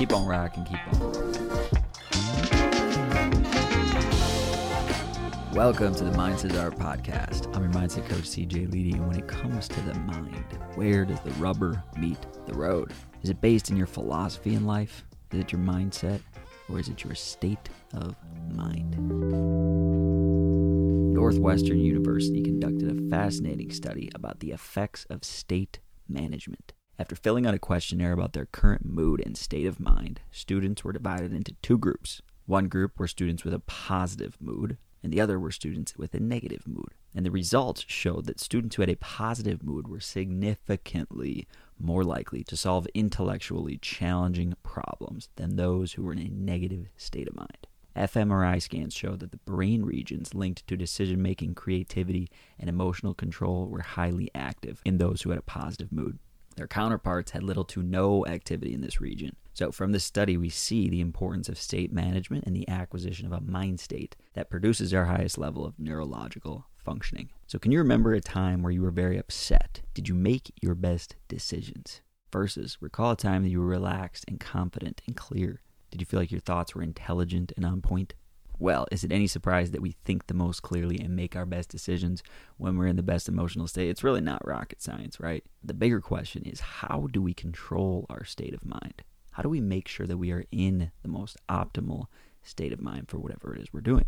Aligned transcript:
Keep 0.00 0.14
on 0.14 0.24
rocking, 0.24 0.64
keep 0.64 0.78
on. 0.94 1.12
Welcome 5.52 5.94
to 5.96 6.04
the 6.04 6.12
Mindset 6.16 6.58
Art 6.58 6.78
Podcast. 6.78 7.54
I'm 7.54 7.64
your 7.64 7.72
mindset 7.72 8.08
coach, 8.08 8.22
CJ 8.22 8.72
Ledy, 8.72 8.92
and 8.92 9.06
when 9.06 9.18
it 9.18 9.28
comes 9.28 9.68
to 9.68 9.80
the 9.82 9.92
mind, 9.92 10.42
where 10.74 11.04
does 11.04 11.20
the 11.20 11.32
rubber 11.32 11.84
meet 11.98 12.16
the 12.46 12.54
road? 12.54 12.94
Is 13.22 13.28
it 13.28 13.42
based 13.42 13.68
in 13.68 13.76
your 13.76 13.86
philosophy 13.86 14.54
in 14.54 14.64
life? 14.64 15.04
Is 15.32 15.40
it 15.40 15.52
your 15.52 15.60
mindset? 15.60 16.22
Or 16.70 16.78
is 16.78 16.88
it 16.88 17.04
your 17.04 17.14
state 17.14 17.68
of 17.92 18.16
mind? 18.54 18.96
Northwestern 21.12 21.78
University 21.78 22.40
conducted 22.42 22.90
a 22.90 23.10
fascinating 23.10 23.70
study 23.70 24.10
about 24.14 24.40
the 24.40 24.52
effects 24.52 25.04
of 25.10 25.24
state 25.24 25.78
management. 26.08 26.72
After 27.00 27.16
filling 27.16 27.46
out 27.46 27.54
a 27.54 27.58
questionnaire 27.58 28.12
about 28.12 28.34
their 28.34 28.44
current 28.44 28.84
mood 28.84 29.22
and 29.24 29.34
state 29.34 29.64
of 29.64 29.80
mind, 29.80 30.20
students 30.30 30.84
were 30.84 30.92
divided 30.92 31.32
into 31.32 31.54
two 31.62 31.78
groups. 31.78 32.20
One 32.44 32.68
group 32.68 32.98
were 32.98 33.08
students 33.08 33.42
with 33.42 33.54
a 33.54 33.60
positive 33.60 34.36
mood, 34.38 34.76
and 35.02 35.10
the 35.10 35.18
other 35.18 35.40
were 35.40 35.50
students 35.50 35.96
with 35.96 36.12
a 36.12 36.20
negative 36.20 36.68
mood. 36.68 36.92
And 37.14 37.24
the 37.24 37.30
results 37.30 37.86
showed 37.88 38.26
that 38.26 38.38
students 38.38 38.76
who 38.76 38.82
had 38.82 38.90
a 38.90 38.96
positive 38.96 39.62
mood 39.62 39.88
were 39.88 39.98
significantly 39.98 41.48
more 41.78 42.04
likely 42.04 42.44
to 42.44 42.54
solve 42.54 42.86
intellectually 42.92 43.78
challenging 43.78 44.52
problems 44.62 45.30
than 45.36 45.56
those 45.56 45.94
who 45.94 46.02
were 46.02 46.12
in 46.12 46.18
a 46.18 46.28
negative 46.28 46.88
state 46.98 47.28
of 47.28 47.34
mind. 47.34 47.66
fMRI 47.96 48.60
scans 48.60 48.92
show 48.92 49.16
that 49.16 49.30
the 49.30 49.38
brain 49.38 49.86
regions 49.86 50.34
linked 50.34 50.66
to 50.66 50.76
decision 50.76 51.22
making, 51.22 51.54
creativity, 51.54 52.28
and 52.58 52.68
emotional 52.68 53.14
control 53.14 53.68
were 53.68 53.80
highly 53.80 54.30
active 54.34 54.82
in 54.84 54.98
those 54.98 55.22
who 55.22 55.30
had 55.30 55.38
a 55.38 55.42
positive 55.42 55.90
mood. 55.90 56.18
Their 56.56 56.66
counterparts 56.66 57.30
had 57.30 57.42
little 57.42 57.64
to 57.64 57.82
no 57.82 58.26
activity 58.26 58.74
in 58.74 58.80
this 58.80 59.00
region. 59.00 59.36
So, 59.54 59.72
from 59.72 59.92
this 59.92 60.04
study, 60.04 60.36
we 60.36 60.48
see 60.48 60.88
the 60.88 61.00
importance 61.00 61.48
of 61.48 61.58
state 61.58 61.92
management 61.92 62.44
and 62.44 62.54
the 62.54 62.68
acquisition 62.68 63.26
of 63.26 63.32
a 63.32 63.40
mind 63.40 63.80
state 63.80 64.16
that 64.34 64.50
produces 64.50 64.92
our 64.92 65.04
highest 65.04 65.38
level 65.38 65.64
of 65.64 65.78
neurological 65.78 66.66
functioning. 66.76 67.30
So, 67.46 67.58
can 67.58 67.72
you 67.72 67.78
remember 67.78 68.14
a 68.14 68.20
time 68.20 68.62
where 68.62 68.72
you 68.72 68.82
were 68.82 68.90
very 68.90 69.18
upset? 69.18 69.82
Did 69.94 70.08
you 70.08 70.14
make 70.14 70.52
your 70.60 70.74
best 70.74 71.16
decisions? 71.28 72.00
Versus, 72.32 72.78
recall 72.80 73.12
a 73.12 73.16
time 73.16 73.42
that 73.42 73.50
you 73.50 73.60
were 73.60 73.66
relaxed 73.66 74.24
and 74.28 74.38
confident 74.38 75.02
and 75.06 75.16
clear. 75.16 75.62
Did 75.90 76.00
you 76.00 76.06
feel 76.06 76.20
like 76.20 76.30
your 76.30 76.40
thoughts 76.40 76.74
were 76.74 76.82
intelligent 76.82 77.52
and 77.56 77.66
on 77.66 77.80
point? 77.80 78.14
Well, 78.60 78.86
is 78.92 79.04
it 79.04 79.10
any 79.10 79.26
surprise 79.26 79.70
that 79.70 79.80
we 79.80 79.92
think 80.04 80.26
the 80.26 80.34
most 80.34 80.60
clearly 80.60 80.98
and 80.98 81.16
make 81.16 81.34
our 81.34 81.46
best 81.46 81.70
decisions 81.70 82.22
when 82.58 82.76
we're 82.76 82.88
in 82.88 82.96
the 82.96 83.02
best 83.02 83.26
emotional 83.26 83.66
state? 83.66 83.88
It's 83.88 84.04
really 84.04 84.20
not 84.20 84.46
rocket 84.46 84.82
science, 84.82 85.18
right? 85.18 85.42
The 85.64 85.72
bigger 85.72 86.02
question 86.02 86.42
is 86.44 86.60
how 86.60 87.08
do 87.10 87.22
we 87.22 87.32
control 87.32 88.04
our 88.10 88.22
state 88.22 88.52
of 88.52 88.66
mind? 88.66 89.02
How 89.32 89.42
do 89.42 89.48
we 89.48 89.62
make 89.62 89.88
sure 89.88 90.06
that 90.06 90.18
we 90.18 90.30
are 90.30 90.44
in 90.52 90.90
the 91.00 91.08
most 91.08 91.38
optimal 91.48 92.08
state 92.42 92.74
of 92.74 92.82
mind 92.82 93.08
for 93.08 93.16
whatever 93.16 93.54
it 93.54 93.62
is 93.62 93.72
we're 93.72 93.80
doing? 93.80 94.04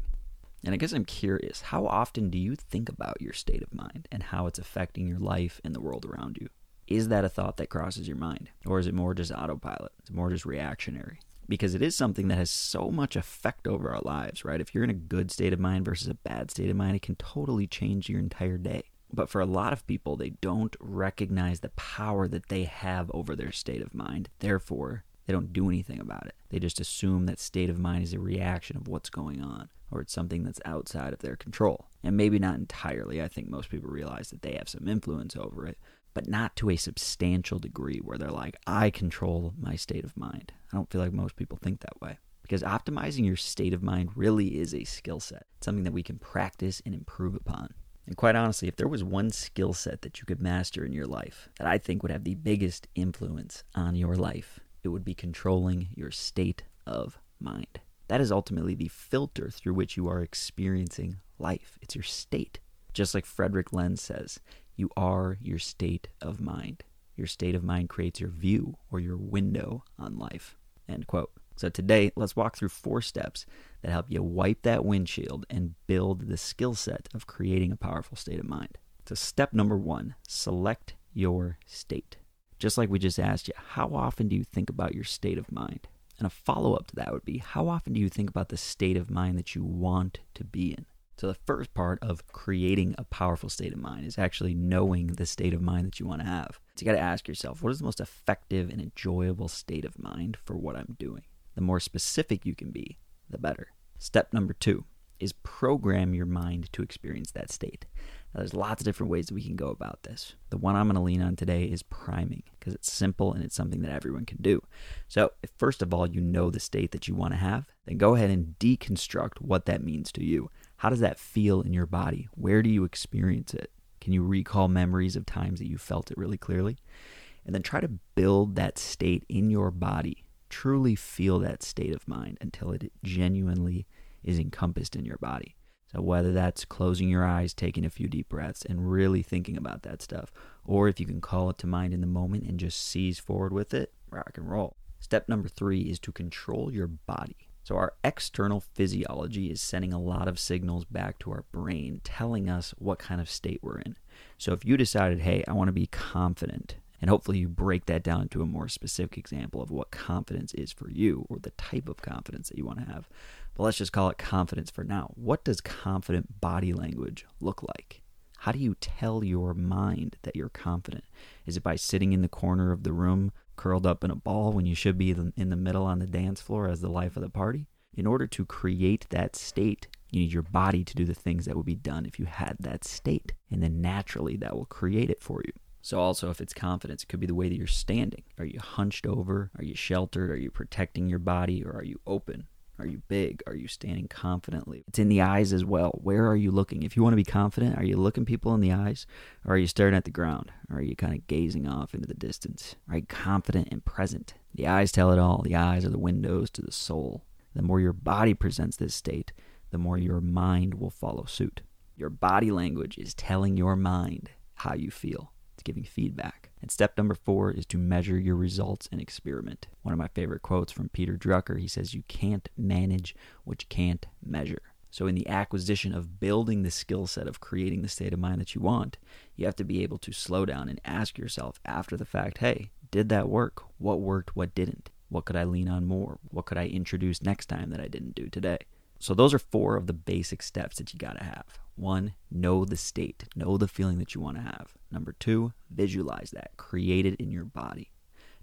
And 0.62 0.75
I 0.75 0.77
guess 0.77 0.92
I'm 0.92 1.06
curious, 1.06 1.62
how 1.62 1.86
often 1.86 2.28
do 2.28 2.36
you 2.36 2.55
think 2.55 2.91
about 2.91 3.23
your 3.23 3.33
state 3.33 3.62
of 3.62 3.73
mind 3.73 4.06
and 4.12 4.23
how 4.23 4.47
it's 4.47 4.58
affecting 4.58 5.08
your 5.08 5.19
life 5.19 5.62
and 5.64 5.75
the 5.75 5.80
world 5.80 6.05
around 6.05 6.36
you? 6.39 6.48
Is 6.86 7.08
that 7.08 7.25
a 7.25 7.30
thought 7.30 7.56
that 7.56 7.70
crosses 7.70 8.06
your 8.06 8.19
mind? 8.19 8.50
Or 8.67 8.78
is 8.78 8.86
it 8.86 8.92
more 8.92 9.14
just 9.14 9.33
autopilot? 9.33 9.92
It's 10.00 10.11
more 10.11 10.28
just 10.28 10.45
reactionary? 10.45 11.20
Because 11.48 11.75
it 11.75 11.83
is 11.83 11.97
something 11.97 12.29
that 12.29 12.39
has 12.39 12.51
so 12.51 12.91
much 12.91 13.17
effect 13.17 13.67
over 13.67 13.91
our 13.91 14.01
lives, 14.03 14.45
right? 14.45 14.61
If 14.61 14.75
you're 14.75 14.85
in 14.85 14.91
a 14.91 14.95
good 14.95 15.31
state 15.31 15.53
of 15.53 15.61
mind 15.61 15.85
versus 15.85 16.09
a 16.09 16.15
bad 16.15 16.51
state 16.51 16.71
of 16.71 16.77
mind, 16.77 16.97
it 16.97 17.03
can 17.03 17.17
totally 17.17 17.67
change 17.67 18.09
your 18.09 18.21
entire 18.21 18.59
day. 18.59 18.85
But 19.12 19.29
for 19.29 19.41
a 19.41 19.47
lot 19.47 19.73
of 19.73 19.87
people, 19.87 20.17
they 20.17 20.31
don't 20.31 20.75
recognize 20.81 21.61
the 21.61 21.69
power 21.70 22.27
that 22.29 22.48
they 22.48 22.65
have 22.65 23.11
over 23.13 23.37
their 23.37 23.53
state 23.53 23.83
of 23.83 23.95
mind. 23.95 24.31
Therefore, 24.39 25.05
they 25.27 25.33
don't 25.33 25.53
do 25.53 25.69
anything 25.69 26.01
about 26.01 26.27
it. 26.27 26.35
They 26.48 26.59
just 26.59 26.81
assume 26.81 27.27
that 27.27 27.39
state 27.39 27.70
of 27.70 27.79
mind 27.79 28.05
is 28.05 28.15
a 28.15 28.19
reaction 28.19 28.77
of 28.77 28.89
what's 28.89 29.11
going 29.11 29.43
on, 29.43 29.69
or 29.91 30.01
it's 30.01 30.13
something 30.13 30.45
that's 30.45 30.61
outside 30.64 31.13
of 31.13 31.19
their 31.19 31.36
control. 31.36 31.89
And 32.03 32.17
maybe 32.17 32.39
not 32.39 32.57
entirely. 32.57 33.23
I 33.23 33.29
think 33.29 33.48
most 33.48 33.70
people 33.70 33.91
realize 33.91 34.30
that 34.30 34.42
they 34.42 34.55
have 34.55 34.69
some 34.69 34.89
influence 34.89 35.36
over 35.36 35.67
it, 35.67 35.79
but 36.14 36.28
not 36.28 36.56
to 36.56 36.70
a 36.70 36.77
substantial 36.77 37.58
degree 37.58 37.98
where 37.98 38.18
they're 38.18 38.30
like, 38.30 38.56
I 38.67 38.90
control 38.90 39.55
my 39.58 39.77
state 39.77 40.05
of 40.05 40.17
mind. 40.17 40.52
I 40.73 40.77
don't 40.77 40.90
feel 40.90 41.00
like 41.00 41.12
most 41.12 41.36
people 41.36 41.58
think 41.61 41.80
that 41.80 42.00
way. 42.00 42.18
Because 42.42 42.62
optimizing 42.62 43.24
your 43.24 43.36
state 43.36 43.73
of 43.73 43.83
mind 43.83 44.11
really 44.14 44.58
is 44.58 44.74
a 44.74 44.84
skill 44.84 45.20
set, 45.20 45.46
something 45.61 45.84
that 45.84 45.92
we 45.92 46.02
can 46.02 46.18
practice 46.18 46.83
and 46.84 46.95
improve 46.95 47.34
upon. 47.34 47.73
And 48.06 48.17
quite 48.17 48.34
honestly, 48.34 48.68
if 48.68 48.77
there 48.77 48.89
was 48.89 49.05
one 49.05 49.30
skill 49.30 49.73
set 49.73 50.02
that 50.02 50.18
you 50.18 50.27
could 50.27 50.40
master 50.40 50.84
in 50.84 50.92
your 50.92 51.06
life 51.06 51.48
that 51.58 51.68
I 51.68 51.78
think 51.78 52.02
would 52.02 52.11
have 52.11 52.24
the 52.24 52.34
biggest 52.34 52.89
influence 52.94 53.62
on 53.74 53.94
your 53.94 54.17
life, 54.17 54.61
it 54.83 54.89
would 54.89 55.05
be 55.05 55.14
controlling 55.14 55.89
your 55.94 56.11
state 56.11 56.64
of 56.86 57.18
mind. 57.40 57.80
That 58.08 58.20
is 58.20 58.33
ultimately 58.33 58.74
the 58.74 58.89
filter 58.89 59.48
through 59.48 59.74
which 59.74 59.96
you 59.96 60.08
are 60.08 60.20
experiencing 60.20 61.18
life. 61.39 61.79
It's 61.80 61.94
your 61.94 62.02
state. 62.02 62.58
Just 62.92 63.14
like 63.14 63.24
Frederick 63.24 63.73
Lenz 63.73 64.02
says, 64.02 64.40
you 64.77 64.91
are 64.97 65.39
your 65.41 65.59
state 65.59 66.09
of 66.21 66.41
mind. 66.41 66.85
Your 67.17 67.27
state 67.27 67.55
of 67.55 67.63
mind 67.63 67.89
creates 67.89 68.21
your 68.21 68.31
view 68.31 68.77
or 68.91 69.01
your 69.01 69.17
window 69.17 69.85
on 69.99 70.19
life. 70.19 70.57
End 70.89 71.07
quote. 71.07 71.31
So 71.57 71.69
today, 71.69 72.11
let's 72.17 72.35
walk 72.35 72.57
through 72.57 72.71
four 72.71 73.03
steps 73.03 73.45
that 73.83 73.91
help 73.91 74.07
you 74.09 74.23
wipe 74.23 74.63
that 74.63 74.85
windshield 74.85 75.45
and 75.51 75.75
build 75.87 76.29
the 76.29 76.37
skill 76.37 76.75
set 76.75 77.09
of 77.15 77.27
creating 77.27 77.73
a 77.73 77.77
powerful 77.77 78.17
state 78.17 78.41
of 78.41 78.49
mind. 78.49 78.79
So 79.07 79.15
step 79.15 79.53
number 79.53 79.77
one, 79.77 80.15
select 80.27 80.95
your 81.13 81.59
state. 81.67 82.17
Just 82.59 82.79
like 82.79 82.89
we 82.89 82.99
just 82.99 83.19
asked 83.19 83.49
you, 83.49 83.55
how 83.57 83.89
often 83.89 84.29
do 84.29 84.37
you 84.37 84.45
think 84.45 84.71
about 84.71 84.95
your 84.95 85.05
state 85.05 85.37
of 85.37 85.53
mind? 85.53 85.89
And 86.19 86.27
a 86.27 86.31
follow 86.31 86.75
up 86.75 86.87
to 86.89 86.97
that 86.97 87.13
would 87.13 87.25
be, 87.25 87.39
how 87.39 87.69
often 87.69 87.93
do 87.93 88.01
you 88.01 88.09
think 88.09 88.31
about 88.31 88.49
the 88.49 88.57
state 88.57 88.97
of 88.97 89.11
mind 89.11 89.39
that 89.39 89.55
you 89.55 89.65
want 89.65 90.21
to 90.35 90.45
be 90.45 90.71
in? 90.71 90.87
So, 91.17 91.27
the 91.28 91.39
first 91.46 91.74
part 91.74 91.98
of 92.02 92.27
creating 92.28 92.95
a 92.98 93.05
powerful 93.05 93.48
state 93.48 93.73
of 93.73 93.78
mind 93.78 94.06
is 94.06 94.18
actually 94.18 94.55
knowing 94.55 95.08
the 95.08 95.27
state 95.27 95.55
of 95.55 95.62
mind 95.62 95.86
that 95.86 96.00
you 96.00 96.06
want 96.06 96.20
to 96.20 96.27
have. 96.27 96.58
So, 96.74 96.84
you 96.84 96.86
got 96.86 96.96
to 96.96 97.02
ask 97.02 97.28
yourself, 97.28 97.62
what 97.62 97.70
is 97.70 97.78
the 97.78 97.84
most 97.84 98.00
effective 98.00 98.70
and 98.70 98.80
enjoyable 98.80 99.48
state 99.48 99.84
of 99.84 99.98
mind 99.98 100.36
for 100.45 100.56
what 100.56 100.77
I'm 100.77 100.96
doing? 100.98 101.23
The 101.55 101.61
more 101.61 101.80
specific 101.80 102.46
you 102.46 102.55
can 102.55 102.70
be, 102.70 102.98
the 103.28 103.39
better. 103.39 103.68
Step 103.98 104.33
number 104.33 104.55
two 104.55 104.84
is 105.23 105.33
program 105.45 106.14
your 106.14 106.27
mind 106.27 106.73
to 106.73 106.83
experience 106.83 107.30
that 107.30 107.52
state. 107.52 107.86
Now, 108.34 108.40
there's 108.40 108.55
lots 108.55 108.80
of 108.80 108.84
different 108.84 109.12
ways 109.12 109.27
that 109.27 109.34
we 109.34 109.42
can 109.44 109.55
go 109.55 109.68
about 109.68 110.02
this. 110.02 110.34
The 110.50 110.56
one 110.56 110.74
I'm 110.74 110.86
going 110.86 110.96
to 110.96 111.02
lean 111.02 111.23
on 111.23 111.36
today 111.36 111.64
is 111.64 111.84
priming 111.84 112.42
because 112.58 112.74
it's 112.74 112.90
simple 112.90 113.33
and 113.33 113.44
it's 113.44 113.55
something 113.55 113.83
that 113.83 113.92
everyone 113.92 114.24
can 114.24 114.39
do. 114.40 114.62
So, 115.06 115.30
if 115.42 115.50
first 115.58 115.83
of 115.83 115.94
all 115.94 116.08
you 116.08 116.20
know 116.20 116.50
the 116.50 116.58
state 116.58 116.90
that 116.90 117.06
you 117.06 117.14
want 117.14 117.34
to 117.34 117.39
have, 117.39 117.68
then 117.86 117.98
go 117.98 118.17
ahead 118.17 118.30
and 118.30 118.56
deconstruct 118.58 119.40
what 119.40 119.67
that 119.67 119.84
means 119.84 120.11
to 120.12 120.24
you. 120.24 120.50
How 120.83 120.91
does 120.91 120.98
that 120.98 121.20
feel 121.20 121.61
in 121.61 121.73
your 121.73 121.87
body? 121.87 122.29
Where 122.35 122.61
do 122.61 122.69
you 122.69 122.83
experience 122.83 123.55
it? 123.55 123.70
Can 124.01 124.13
you 124.13 124.25
recall 124.25 124.67
memories 124.67 125.15
of 125.15 125.25
times 125.25 125.61
that 125.61 125.70
you 125.70 125.79
felt 125.79 126.11
it 126.11 126.19
really 126.19 126.37
clearly? 126.37 126.77
And 127.47 127.55
then 127.55 127.63
try 127.63 127.79
to 127.79 128.00
build 128.17 128.56
that 128.56 128.79
state 128.79 129.25
in 129.29 129.49
your 129.49 129.71
body. 129.71 130.25
Truly 130.49 130.97
feel 130.97 131.38
that 131.38 131.62
state 131.62 131.94
of 131.94 132.09
mind 132.09 132.37
until 132.41 132.73
it 132.73 132.91
genuinely 133.05 133.87
is 134.25 134.41
encompassed 134.41 134.97
in 134.97 135.05
your 135.05 135.19
body. 135.19 135.55
So, 135.93 136.03
whether 136.03 136.32
that's 136.32 136.65
closing 136.65 137.09
your 137.09 137.25
eyes, 137.25 137.55
taking 137.55 137.85
a 137.85 137.91
few 137.91 138.09
deep 138.09 138.29
breaths, 138.29 138.65
and 138.65 138.91
really 138.91 139.23
thinking 139.23 139.56
about 139.56 139.85
that 139.85 140.03
stuff, 140.03 140.32
or 140.65 140.88
if 140.88 140.99
you 140.99 141.06
can 141.06 141.21
call 141.21 141.49
it 141.50 141.59
to 141.59 141.69
mind 141.69 141.94
in 141.94 142.00
the 142.00 142.09
moment 142.09 142.43
and 142.43 142.59
just 142.59 142.85
seize 142.85 143.21
forward 143.21 143.53
with 143.53 143.73
it, 143.73 143.93
rock 144.11 144.32
and 144.35 144.50
roll. 144.50 144.76
Step 144.99 145.29
number 145.29 145.47
three 145.47 145.82
is 145.82 146.00
to 146.00 146.11
control 146.11 146.73
your 146.73 146.88
body. 146.88 147.51
So, 147.62 147.76
our 147.76 147.94
external 148.02 148.61
physiology 148.61 149.50
is 149.50 149.61
sending 149.61 149.93
a 149.93 150.00
lot 150.00 150.26
of 150.26 150.38
signals 150.38 150.84
back 150.84 151.19
to 151.20 151.31
our 151.31 151.44
brain 151.52 152.00
telling 152.02 152.49
us 152.49 152.75
what 152.78 152.99
kind 152.99 153.20
of 153.20 153.31
state 153.31 153.61
we're 153.62 153.78
in. 153.78 153.96
So, 154.37 154.52
if 154.52 154.64
you 154.64 154.76
decided, 154.76 155.20
hey, 155.20 155.44
I 155.46 155.52
want 155.52 155.69
to 155.69 155.73
be 155.73 155.87
confident, 155.87 156.76
and 157.00 157.08
hopefully 157.08 157.38
you 157.38 157.49
break 157.49 157.87
that 157.87 158.03
down 158.03 158.23
into 158.23 158.43
a 158.43 158.47
more 158.47 158.69
specific 158.69 159.17
example 159.17 159.62
of 159.62 159.70
what 159.70 159.91
confidence 159.91 160.55
is 160.55 160.73
for 160.73 160.91
you 160.91 161.25
or 161.29 161.38
the 161.38 161.50
type 161.50 161.88
of 161.88 162.03
confidence 162.03 162.49
that 162.49 162.59
you 162.59 162.64
want 162.64 162.81
to 162.81 162.93
have. 162.93 163.09
But 163.55 163.65
let's 163.65 163.79
just 163.79 163.93
call 163.93 164.08
it 164.08 164.19
confidence 164.19 164.70
for 164.70 164.82
now. 164.82 165.12
What 165.15 165.44
does 165.44 165.61
confident 165.61 166.41
body 166.41 166.73
language 166.73 167.26
look 167.41 167.62
like? 167.62 168.03
How 168.38 168.50
do 168.50 168.58
you 168.58 168.75
tell 168.81 169.23
your 169.23 169.55
mind 169.55 170.17
that 170.23 170.35
you're 170.35 170.49
confident? 170.49 171.05
Is 171.47 171.56
it 171.56 171.62
by 171.62 171.76
sitting 171.76 172.12
in 172.12 172.23
the 172.23 172.29
corner 172.29 172.73
of 172.73 172.82
the 172.82 172.93
room 172.93 173.31
curled 173.57 173.87
up 173.87 174.05
in 174.05 174.11
a 174.11 174.17
ball 174.17 174.53
when 174.53 174.67
you 174.67 174.75
should 174.75 174.99
be 174.99 175.11
in 175.11 175.51
the 175.51 175.57
middle 175.57 175.85
on 175.85 175.99
the 175.99 176.07
dance 176.07 176.41
floor 176.41 176.69
as 176.69 176.81
the 176.81 176.89
life 176.89 177.17
of 177.17 177.23
the 177.23 177.31
party. 177.31 177.67
In 177.95 178.07
order 178.07 178.27
to 178.27 178.47
create 178.47 179.07
that 179.11 179.37
state, 179.37 179.87
you 180.11 180.21
need 180.21 180.33
your 180.33 180.43
body 180.43 180.83
to 180.85 180.95
do 180.95 181.05
the 181.05 181.15
things 181.15 181.45
that 181.45 181.57
would 181.57 181.67
be 181.67 181.75
done 181.75 182.07
if 182.07 182.19
you 182.19 182.25
had 182.25 182.57
that 182.61 182.85
state. 182.85 183.35
And 183.51 183.63
then 183.63 183.81
naturally, 183.81 184.37
that 184.37 184.57
will 184.57 184.65
create 184.65 185.11
it 185.11 185.23
for 185.23 185.43
you. 185.45 185.53
So, 185.83 185.99
also, 185.99 186.31
if 186.31 186.41
it's 186.41 186.55
confidence, 186.55 187.03
it 187.03 187.09
could 187.09 187.21
be 187.21 187.27
the 187.27 187.35
way 187.35 187.49
that 187.49 187.57
you're 187.57 187.67
standing. 187.67 188.23
Are 188.39 188.45
you 188.45 188.61
hunched 188.61 189.07
over? 189.07 189.51
Are 189.59 189.65
you 189.65 189.75
sheltered? 189.75 190.31
Are 190.31 190.37
you 190.37 190.51
protecting 190.51 191.09
your 191.09 191.19
body? 191.19 191.65
Or 191.65 191.73
are 191.73 191.85
you 191.85 192.01
open? 192.07 192.47
Are 192.82 192.88
you 192.88 193.00
big? 193.06 193.44
Are 193.46 193.55
you 193.55 193.69
standing 193.69 194.08
confidently? 194.08 194.82
It's 194.88 194.99
in 194.99 195.08
the 195.08 195.20
eyes 195.20 195.52
as 195.52 195.64
well. 195.64 196.00
Where 196.02 196.26
are 196.26 196.34
you 196.34 196.50
looking? 196.50 196.82
If 196.82 196.96
you 196.96 197.05
want 197.05 197.12
to 197.12 197.17
be 197.17 197.23
confident, 197.23 197.79
are 197.79 197.84
you 197.84 197.96
looking 197.96 198.25
people 198.25 198.56
in 198.56 198.61
the 198.61 198.73
eyes? 198.73 199.06
Or 199.44 199.55
are 199.55 199.58
you 199.58 199.69
staring 199.69 199.94
at 199.94 200.05
the 200.05 200.11
ground? 200.11 200.50
Or 200.69 200.79
are 200.79 200.82
you 200.82 200.96
kind 200.96 201.14
of 201.14 201.29
gazing 201.29 201.69
off 201.69 201.94
into 201.94 202.08
the 202.08 202.14
distance? 202.14 202.75
Are 202.90 202.96
you 202.96 203.06
confident 203.06 203.69
and 203.70 203.84
present? 203.84 204.34
The 204.52 204.67
eyes 204.67 204.90
tell 204.90 205.12
it 205.12 205.20
all. 205.20 205.43
The 205.43 205.55
eyes 205.55 205.84
are 205.84 205.90
the 205.90 205.99
windows 205.99 206.50
to 206.50 206.62
the 206.62 206.73
soul. 206.73 207.25
The 207.55 207.62
more 207.62 207.79
your 207.79 207.93
body 207.93 208.34
presents 208.34 208.76
this 208.76 208.96
state, 208.96 209.31
the 209.70 209.79
more 209.79 209.96
your 209.96 210.20
mind 210.20 210.75
will 210.75 210.90
follow 210.90 211.25
suit. 211.25 211.61
Your 211.96 212.11
body 212.11 212.50
language 212.50 212.99
is 212.99 213.14
telling 213.14 213.56
your 213.56 213.76
mind 213.76 214.31
how 214.55 214.75
you 214.75 214.90
feel. 214.90 215.31
Giving 215.64 215.85
feedback. 215.85 216.50
And 216.61 216.70
step 216.70 216.97
number 216.97 217.14
four 217.14 217.50
is 217.50 217.67
to 217.67 217.79
measure 217.79 218.19
your 218.19 218.37
results 218.37 218.88
and 218.91 219.00
experiment. 219.00 219.67
One 219.82 219.93
of 219.93 219.99
my 219.99 220.09
favorite 220.09 220.43
quotes 220.43 220.73
from 220.73 220.88
Peter 220.88 221.14
Drucker 221.14 221.59
he 221.59 221.69
says, 221.69 221.94
You 221.94 222.03
can't 222.09 222.49
manage 222.56 223.14
what 223.44 223.62
you 223.62 223.67
can't 223.69 224.06
measure. 224.25 224.62
So, 224.93 225.06
in 225.06 225.14
the 225.14 225.29
acquisition 225.29 225.94
of 225.94 226.20
building 226.20 226.62
the 226.62 226.70
skill 226.70 227.06
set 227.06 227.26
of 227.26 227.41
creating 227.41 227.81
the 227.81 227.88
state 227.88 228.12
of 228.12 228.19
mind 228.19 228.41
that 228.41 228.55
you 228.55 228.61
want, 228.61 228.99
you 229.37 229.47
have 229.47 229.56
to 229.56 229.64
be 229.64 229.82
able 229.82 229.99
to 229.99 230.12
slow 230.12 230.44
down 230.44 230.69
and 230.69 230.81
ask 230.85 231.17
yourself 231.17 231.59
after 231.65 231.97
the 231.97 232.05
fact 232.05 232.38
hey, 232.38 232.70
did 232.91 233.08
that 233.08 233.29
work? 233.29 233.62
What 233.79 234.00
worked? 234.00 234.37
What 234.37 234.55
didn't? 234.55 234.91
What 235.08 235.25
could 235.25 235.37
I 235.37 235.44
lean 235.44 235.69
on 235.69 235.87
more? 235.87 236.19
What 236.31 236.44
could 236.44 236.58
I 236.58 236.67
introduce 236.67 237.23
next 237.23 237.47
time 237.47 237.70
that 237.70 237.81
I 237.81 237.88
didn't 237.88 238.15
do 238.15 238.29
today? 238.29 238.58
So, 238.99 239.15
those 239.15 239.32
are 239.32 239.38
four 239.38 239.76
of 239.76 239.87
the 239.87 239.94
basic 239.94 240.43
steps 240.43 240.76
that 240.76 240.93
you 240.93 240.99
got 240.99 241.17
to 241.17 241.25
have. 241.25 241.47
One, 241.77 242.15
know 242.31 242.65
the 242.65 242.77
state, 242.77 243.25
know 243.35 243.57
the 243.57 243.69
feeling 243.69 243.99
that 243.99 244.15
you 244.15 244.21
want 244.21 244.37
to 244.37 244.43
have. 244.43 244.75
Number 244.91 245.13
two, 245.19 245.53
visualize 245.71 246.31
that, 246.33 246.57
create 246.57 247.07
it 247.07 247.15
in 247.17 247.31
your 247.31 247.45
body. 247.45 247.93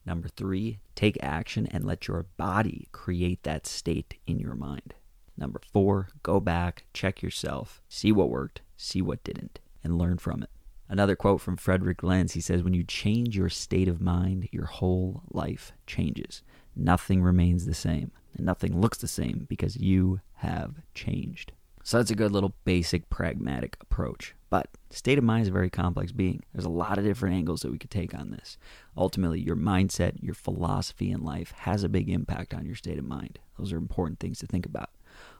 Number 0.05 0.27
three, 0.27 0.79
take 0.95 1.17
action 1.21 1.67
and 1.67 1.83
let 1.83 2.07
your 2.07 2.25
body 2.37 2.87
create 2.91 3.43
that 3.43 3.67
state 3.67 4.17
in 4.25 4.39
your 4.39 4.55
mind. 4.55 4.95
Number 5.37 5.61
four, 5.71 6.09
go 6.23 6.39
back, 6.39 6.85
check 6.93 7.21
yourself, 7.21 7.81
see 7.87 8.11
what 8.11 8.29
worked, 8.29 8.61
see 8.75 9.01
what 9.01 9.23
didn't, 9.23 9.59
and 9.83 9.97
learn 9.97 10.17
from 10.17 10.43
it. 10.43 10.49
Another 10.89 11.15
quote 11.15 11.39
from 11.39 11.55
Frederick 11.55 12.01
Lenz 12.01 12.33
he 12.33 12.41
says, 12.41 12.63
When 12.63 12.73
you 12.73 12.83
change 12.83 13.37
your 13.37 13.49
state 13.49 13.87
of 13.87 14.01
mind, 14.01 14.49
your 14.51 14.65
whole 14.65 15.21
life 15.29 15.71
changes. 15.85 16.41
Nothing 16.75 17.21
remains 17.21 17.65
the 17.65 17.75
same, 17.75 18.11
and 18.35 18.45
nothing 18.45 18.81
looks 18.81 18.97
the 18.97 19.07
same 19.07 19.45
because 19.47 19.77
you 19.77 20.21
have 20.37 20.77
changed. 20.95 21.51
So 21.89 21.97
that's 21.97 22.11
a 22.11 22.15
good 22.15 22.31
little 22.31 22.53
basic 22.65 23.09
pragmatic 23.09 23.75
approach. 23.81 24.35
But 24.51 24.67
state 24.91 25.17
of 25.17 25.23
mind 25.23 25.41
is 25.41 25.47
a 25.47 25.51
very 25.51 25.71
complex 25.71 26.11
being. 26.11 26.43
There's 26.53 26.63
a 26.65 26.69
lot 26.69 26.99
of 26.99 27.03
different 27.03 27.33
angles 27.33 27.61
that 27.61 27.71
we 27.71 27.79
could 27.79 27.89
take 27.89 28.13
on 28.13 28.29
this. 28.29 28.59
Ultimately, 28.95 29.39
your 29.39 29.55
mindset, 29.55 30.21
your 30.21 30.35
philosophy 30.35 31.09
in 31.09 31.23
life 31.23 31.51
has 31.57 31.83
a 31.83 31.89
big 31.89 32.07
impact 32.07 32.53
on 32.53 32.67
your 32.67 32.75
state 32.75 32.99
of 32.99 33.05
mind. 33.05 33.39
Those 33.57 33.73
are 33.73 33.77
important 33.77 34.19
things 34.19 34.37
to 34.37 34.45
think 34.45 34.67
about. 34.67 34.91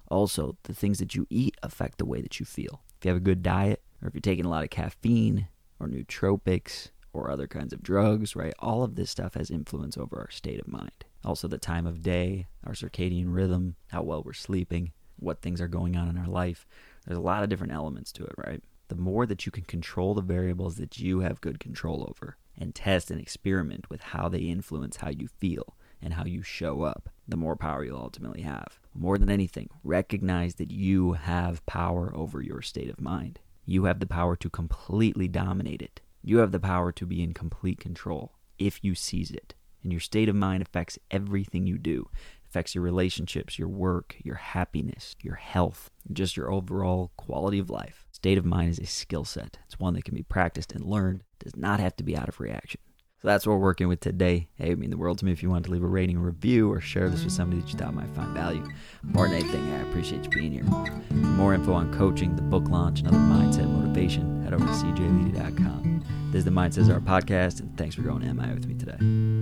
Also, 0.10 0.58
the 0.64 0.74
things 0.74 0.98
that 0.98 1.14
you 1.14 1.28
eat 1.30 1.56
affect 1.62 2.00
the 2.00 2.06
way 2.06 2.20
that 2.20 2.40
you 2.40 2.48
feel. 2.48 2.82
If 2.98 3.06
you 3.06 3.10
have 3.10 3.18
a 3.18 3.24
good 3.24 3.44
diet, 3.44 3.84
or 4.02 4.08
if 4.08 4.16
you're 4.16 4.22
taking 4.22 4.46
a 4.46 4.50
lot 4.50 4.64
of 4.64 4.72
caffeine 4.72 5.50
or 5.80 5.88
nootropics 5.88 6.90
or 7.14 7.30
other 7.30 7.46
kinds 7.46 7.74
of 7.74 7.84
drugs, 7.84 8.36
right? 8.36 8.56
All 8.58 8.82
of 8.82 8.96
this 8.96 9.12
stuff 9.12 9.36
has 9.36 9.52
influence 9.52 10.00
over 10.00 10.18
our 10.18 10.32
state 10.32 10.60
of 10.60 10.68
mind. 10.68 11.06
Also, 11.24 11.48
the 11.48 11.60
time 11.60 11.86
of 11.86 12.02
day, 12.02 12.48
our 12.66 12.74
circadian 12.74 13.36
rhythm, 13.36 13.76
how 13.90 14.02
well 14.02 14.24
we're 14.24 14.34
sleeping, 14.34 14.94
what 15.20 15.42
things 15.42 15.62
are 15.62 15.68
going 15.68 15.96
on 15.96 16.10
in 16.10 16.18
our 16.18 16.28
life. 16.28 16.68
There's 17.06 17.18
a 17.18 17.22
lot 17.22 17.44
of 17.44 17.50
different 17.50 17.74
elements 17.74 18.12
to 18.14 18.26
it, 18.26 18.34
right? 18.38 18.62
The 18.90 18.96
more 18.96 19.26
that 19.26 19.46
you 19.46 19.52
can 19.52 19.64
control 19.64 20.14
the 20.14 20.22
variables 20.22 20.76
that 20.78 20.98
you 20.98 21.20
have 21.20 21.42
good 21.42 21.60
control 21.60 22.06
over 22.10 22.38
and 22.58 22.74
test 22.74 23.12
and 23.12 23.22
experiment 23.22 23.90
with 23.90 24.02
how 24.02 24.30
they 24.30 24.40
influence 24.40 24.98
how 24.98 25.10
you 25.10 25.28
feel 25.28 25.76
and 26.02 26.14
how 26.14 26.26
you 26.26 26.42
show 26.42 26.82
up, 26.82 27.10
the 27.28 27.38
more 27.38 27.56
power 27.56 27.84
you'll 27.84 28.00
ultimately 28.00 28.42
have. 28.42 28.80
More 28.94 29.18
than 29.18 29.30
anything, 29.30 29.70
recognize 29.84 30.56
that 30.56 30.72
you 30.72 31.14
have 31.14 31.66
power 31.66 32.12
over 32.16 32.42
your 32.42 32.62
state 32.62 32.90
of 32.90 33.02
mind. 33.02 33.40
You 33.66 33.84
have 33.86 34.00
the 34.00 34.08
power 34.08 34.36
to 34.38 34.50
completely 34.50 35.28
dominate 35.28 35.82
it. 35.82 36.02
You 36.24 36.40
have 36.40 36.52
the 36.52 36.60
power 36.60 36.92
to 36.94 37.06
be 37.06 37.22
in 37.22 37.34
complete 37.34 37.80
control 37.80 38.34
if 38.58 38.84
you 38.84 38.96
seize 38.96 39.32
it. 39.32 39.54
And 39.84 39.94
your 39.94 40.02
state 40.02 40.28
of 40.28 40.36
mind 40.36 40.62
affects 40.62 41.00
everything 41.12 41.66
you 41.66 41.78
do 41.78 42.10
affects 42.50 42.74
your 42.74 42.84
relationships, 42.84 43.60
your 43.60 43.68
work, 43.68 44.16
your 44.24 44.36
happiness, 44.36 45.16
your 45.22 45.36
health, 45.36 45.92
just 46.12 46.36
your 46.36 46.52
overall 46.52 47.12
quality 47.16 47.60
of 47.60 47.70
life. 47.70 48.06
State 48.12 48.38
of 48.38 48.46
mind 48.46 48.72
is 48.72 48.80
a 48.80 48.86
skill 48.86 49.24
set. 49.24 49.60
It's 49.66 49.80
one 49.80 49.94
that 49.94 50.04
can 50.04 50.16
be 50.16 50.24
practiced 50.24 50.74
and 50.74 50.84
learned. 50.84 51.24
It 51.40 51.44
does 51.46 51.56
not 51.56 51.80
have 51.80 51.96
to 51.98 52.04
be 52.04 52.18
out 52.18 52.28
of 52.28 52.40
reaction. 52.40 52.82
So 53.22 53.28
that's 53.28 53.46
what 53.46 53.54
we're 53.54 53.60
working 53.60 53.88
with 53.90 54.00
today. 54.00 54.48
Hey, 54.56 54.68
it 54.68 54.70
would 54.70 54.80
mean 54.80 54.90
the 54.90 54.98
world 54.98 55.20
to 55.20 55.26
me 55.26 55.32
if 55.32 55.44
you 55.44 55.50
want 55.50 55.66
to 55.66 55.72
leave 55.72 55.84
a 55.84 55.88
rating, 55.88 56.18
a 56.18 56.22
review, 56.22 56.72
or 56.72 56.80
share 56.80 57.10
this 57.10 57.24
with 57.24 57.34
somebody 57.34 57.62
that 57.62 57.72
you 57.72 57.78
thought 57.78 57.94
might 57.94 58.10
find 58.16 58.34
value. 58.34 58.66
More 59.04 59.28
than 59.28 59.38
anything, 59.38 59.72
I 59.74 59.82
appreciate 59.90 60.24
you 60.24 60.30
being 60.30 60.54
here. 60.54 60.64
For 60.64 61.16
more 61.16 61.54
info 61.54 61.74
on 61.74 61.94
coaching, 61.94 62.36
the 62.36 62.42
book 62.42 62.70
launch, 62.70 63.00
and 63.00 63.10
other 63.10 63.18
mindset 63.18 63.70
motivation, 63.70 64.42
head 64.44 64.54
over 64.54 64.66
to 64.66 64.72
cjledy.com. 64.72 66.04
This 66.32 66.40
is 66.40 66.46
the 66.46 66.52
Mindset 66.52 66.94
Our 66.94 67.02
podcast, 67.02 67.60
and 67.60 67.78
thanks 67.78 67.96
for 67.96 68.04
going 68.04 68.22
MI 68.22 68.54
with 68.54 68.66
me 68.68 68.76
today. 68.76 69.39